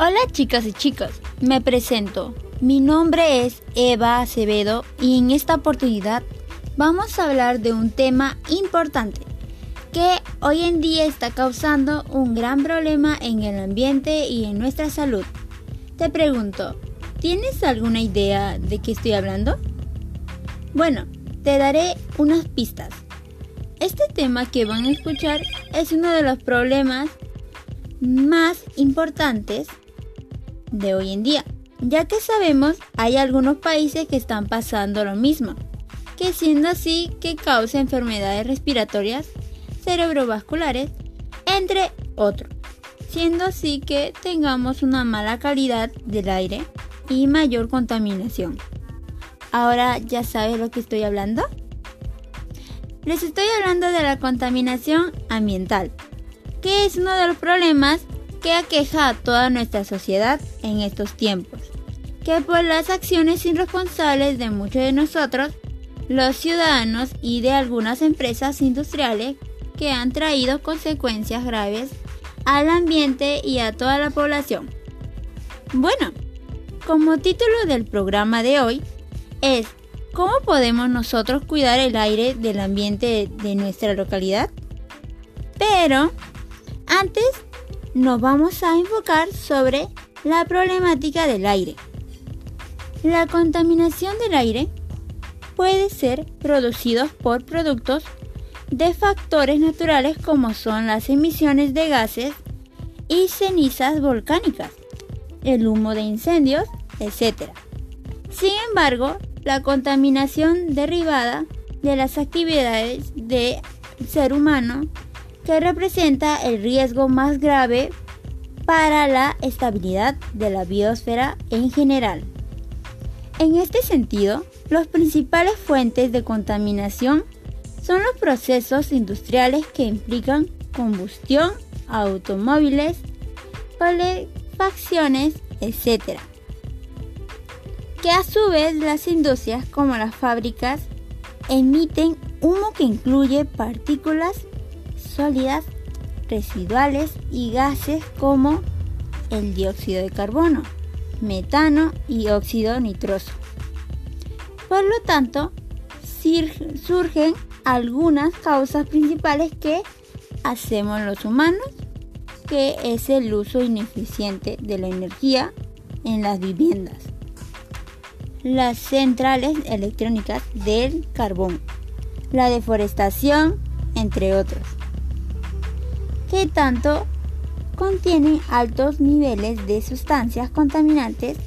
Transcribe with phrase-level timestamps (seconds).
[0.00, 2.32] Hola chicas y chicos, me presento.
[2.60, 6.22] Mi nombre es Eva Acevedo y en esta oportunidad
[6.76, 9.20] vamos a hablar de un tema importante
[9.92, 14.88] que hoy en día está causando un gran problema en el ambiente y en nuestra
[14.88, 15.24] salud.
[15.96, 16.78] Te pregunto,
[17.18, 19.58] ¿tienes alguna idea de qué estoy hablando?
[20.74, 21.06] Bueno,
[21.42, 22.90] te daré unas pistas.
[23.80, 25.40] Este tema que van a escuchar
[25.74, 27.10] es uno de los problemas
[28.00, 29.66] más importantes
[30.70, 31.44] de hoy en día,
[31.80, 35.54] ya que sabemos hay algunos países que están pasando lo mismo,
[36.16, 39.28] que siendo así que causa enfermedades respiratorias,
[39.82, 40.90] cerebrovasculares,
[41.46, 42.50] entre otros,
[43.08, 46.64] siendo así que tengamos una mala calidad del aire
[47.08, 48.58] y mayor contaminación.
[49.52, 51.42] Ahora ya sabes lo que estoy hablando.
[53.04, 55.90] Les estoy hablando de la contaminación ambiental,
[56.60, 58.02] que es uno de los problemas
[58.42, 61.60] que aqueja a toda nuestra sociedad en estos tiempos,
[62.24, 65.50] que por las acciones irresponsables de muchos de nosotros,
[66.08, 69.36] los ciudadanos y de algunas empresas industriales
[69.76, 71.90] que han traído consecuencias graves
[72.44, 74.70] al ambiente y a toda la población.
[75.72, 76.12] Bueno,
[76.86, 78.82] como título del programa de hoy
[79.42, 79.66] es
[80.12, 84.50] ¿Cómo podemos nosotros cuidar el aire del ambiente de nuestra localidad?
[85.58, 86.10] Pero
[86.86, 87.24] antes
[87.98, 89.88] nos vamos a enfocar sobre
[90.22, 91.74] la problemática del aire.
[93.02, 94.68] La contaminación del aire
[95.56, 98.04] puede ser producida por productos
[98.70, 102.34] de factores naturales como son las emisiones de gases
[103.08, 104.70] y cenizas volcánicas,
[105.42, 106.68] el humo de incendios,
[107.00, 107.50] etc.
[108.30, 111.46] Sin embargo, la contaminación derivada
[111.82, 113.56] de las actividades del
[114.06, 114.82] ser humano
[115.48, 117.88] que representa el riesgo más grave
[118.66, 122.22] para la estabilidad de la biosfera en general.
[123.38, 127.24] En este sentido, las principales fuentes de contaminación
[127.82, 131.52] son los procesos industriales que implican combustión,
[131.88, 132.98] automóviles,
[133.78, 136.18] calefacciones, etc.
[138.02, 140.82] Que a su vez las industrias como las fábricas
[141.48, 144.44] emiten humo que incluye partículas
[146.28, 148.62] residuales y gases como
[149.30, 150.62] el dióxido de carbono,
[151.20, 153.32] metano y óxido nitroso.
[154.68, 155.52] Por lo tanto,
[156.84, 157.34] surgen
[157.64, 159.82] algunas causas principales que
[160.44, 161.66] hacemos los humanos,
[162.46, 165.52] que es el uso ineficiente de la energía
[166.04, 167.02] en las viviendas,
[168.42, 171.60] las centrales electrónicas del carbón,
[172.30, 173.60] la deforestación,
[173.94, 174.77] entre otros
[176.30, 177.06] que tanto
[177.76, 181.38] contienen altos niveles de sustancias contaminantes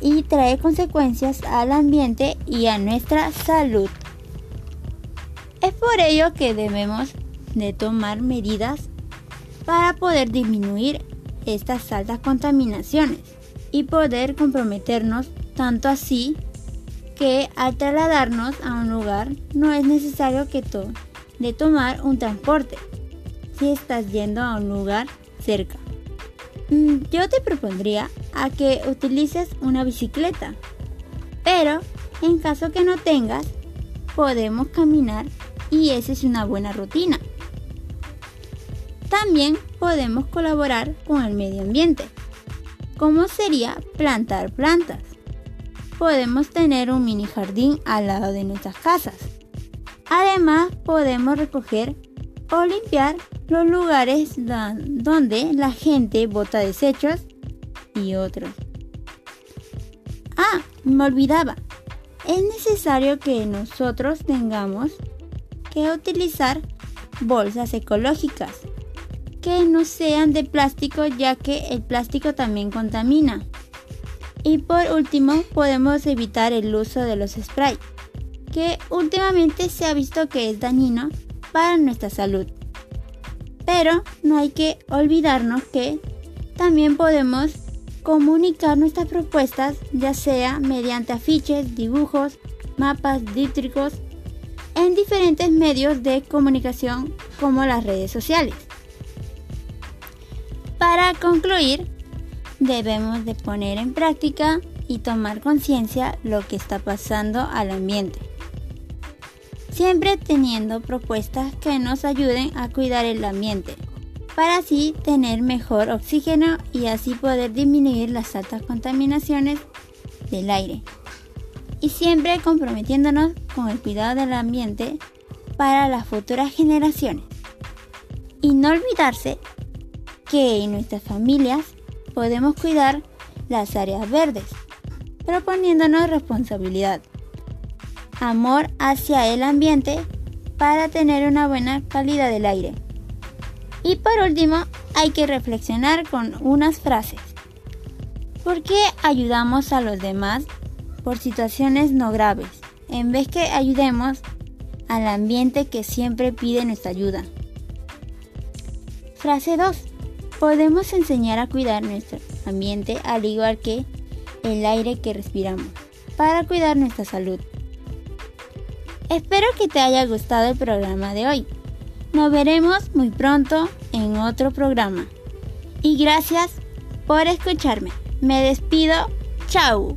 [0.00, 3.88] y trae consecuencias al ambiente y a nuestra salud.
[5.60, 7.12] Es por ello que debemos
[7.54, 8.88] de tomar medidas
[9.64, 11.04] para poder disminuir
[11.44, 13.18] estas altas contaminaciones
[13.70, 16.36] y poder comprometernos tanto así
[17.16, 20.62] que al trasladarnos a un lugar no es necesario que
[21.38, 22.76] de tomar un transporte
[23.58, 25.06] si estás yendo a un lugar
[25.40, 25.78] cerca.
[26.70, 30.54] Mm, yo te propondría a que utilices una bicicleta,
[31.44, 31.80] pero
[32.22, 33.46] en caso que no tengas,
[34.14, 35.26] podemos caminar
[35.70, 37.18] y esa es una buena rutina.
[39.08, 42.04] También podemos colaborar con el medio ambiente,
[42.98, 45.02] como sería plantar plantas.
[45.98, 49.16] Podemos tener un mini jardín al lado de nuestras casas.
[50.10, 51.96] Además, podemos recoger
[52.50, 53.16] o limpiar
[53.48, 57.22] los lugares donde la gente bota desechos
[57.94, 58.50] y otros.
[60.36, 61.56] Ah, me olvidaba.
[62.26, 64.92] Es necesario que nosotros tengamos
[65.70, 66.60] que utilizar
[67.20, 68.52] bolsas ecológicas
[69.40, 73.46] que no sean de plástico ya que el plástico también contamina.
[74.42, 77.78] Y por último, podemos evitar el uso de los sprays,
[78.52, 81.08] que últimamente se ha visto que es dañino
[81.52, 82.46] para nuestra salud.
[83.68, 86.00] Pero no hay que olvidarnos que
[86.56, 87.50] también podemos
[88.02, 92.38] comunicar nuestras propuestas, ya sea mediante afiches, dibujos,
[92.78, 93.92] mapas díptricos,
[94.74, 98.54] en diferentes medios de comunicación como las redes sociales.
[100.78, 101.90] Para concluir,
[102.60, 108.27] debemos de poner en práctica y tomar conciencia lo que está pasando al ambiente
[109.78, 113.76] siempre teniendo propuestas que nos ayuden a cuidar el ambiente,
[114.34, 119.60] para así tener mejor oxígeno y así poder disminuir las altas contaminaciones
[120.32, 120.82] del aire.
[121.80, 124.98] Y siempre comprometiéndonos con el cuidado del ambiente
[125.56, 127.22] para las futuras generaciones.
[128.42, 129.38] Y no olvidarse
[130.28, 131.66] que en nuestras familias
[132.14, 133.04] podemos cuidar
[133.48, 134.46] las áreas verdes,
[135.24, 137.00] proponiéndonos responsabilidad,
[138.20, 139.98] amor hacia el ambiente
[140.56, 142.74] para tener una buena calidad del aire.
[143.82, 147.20] Y por último, hay que reflexionar con unas frases.
[148.42, 150.44] ¿Por qué ayudamos a los demás
[151.04, 152.48] por situaciones no graves,
[152.88, 154.18] en vez que ayudemos
[154.88, 157.24] al ambiente que siempre pide nuestra ayuda?
[159.14, 159.76] Frase 2.
[160.40, 163.84] Podemos enseñar a cuidar nuestro ambiente al igual que
[164.44, 165.66] el aire que respiramos,
[166.16, 167.40] para cuidar nuestra salud.
[169.08, 171.46] Espero que te haya gustado el programa de hoy.
[172.12, 175.06] Nos veremos muy pronto en otro programa.
[175.82, 176.50] Y gracias
[177.06, 177.90] por escucharme.
[178.20, 178.94] Me despido.
[179.48, 179.96] Chao.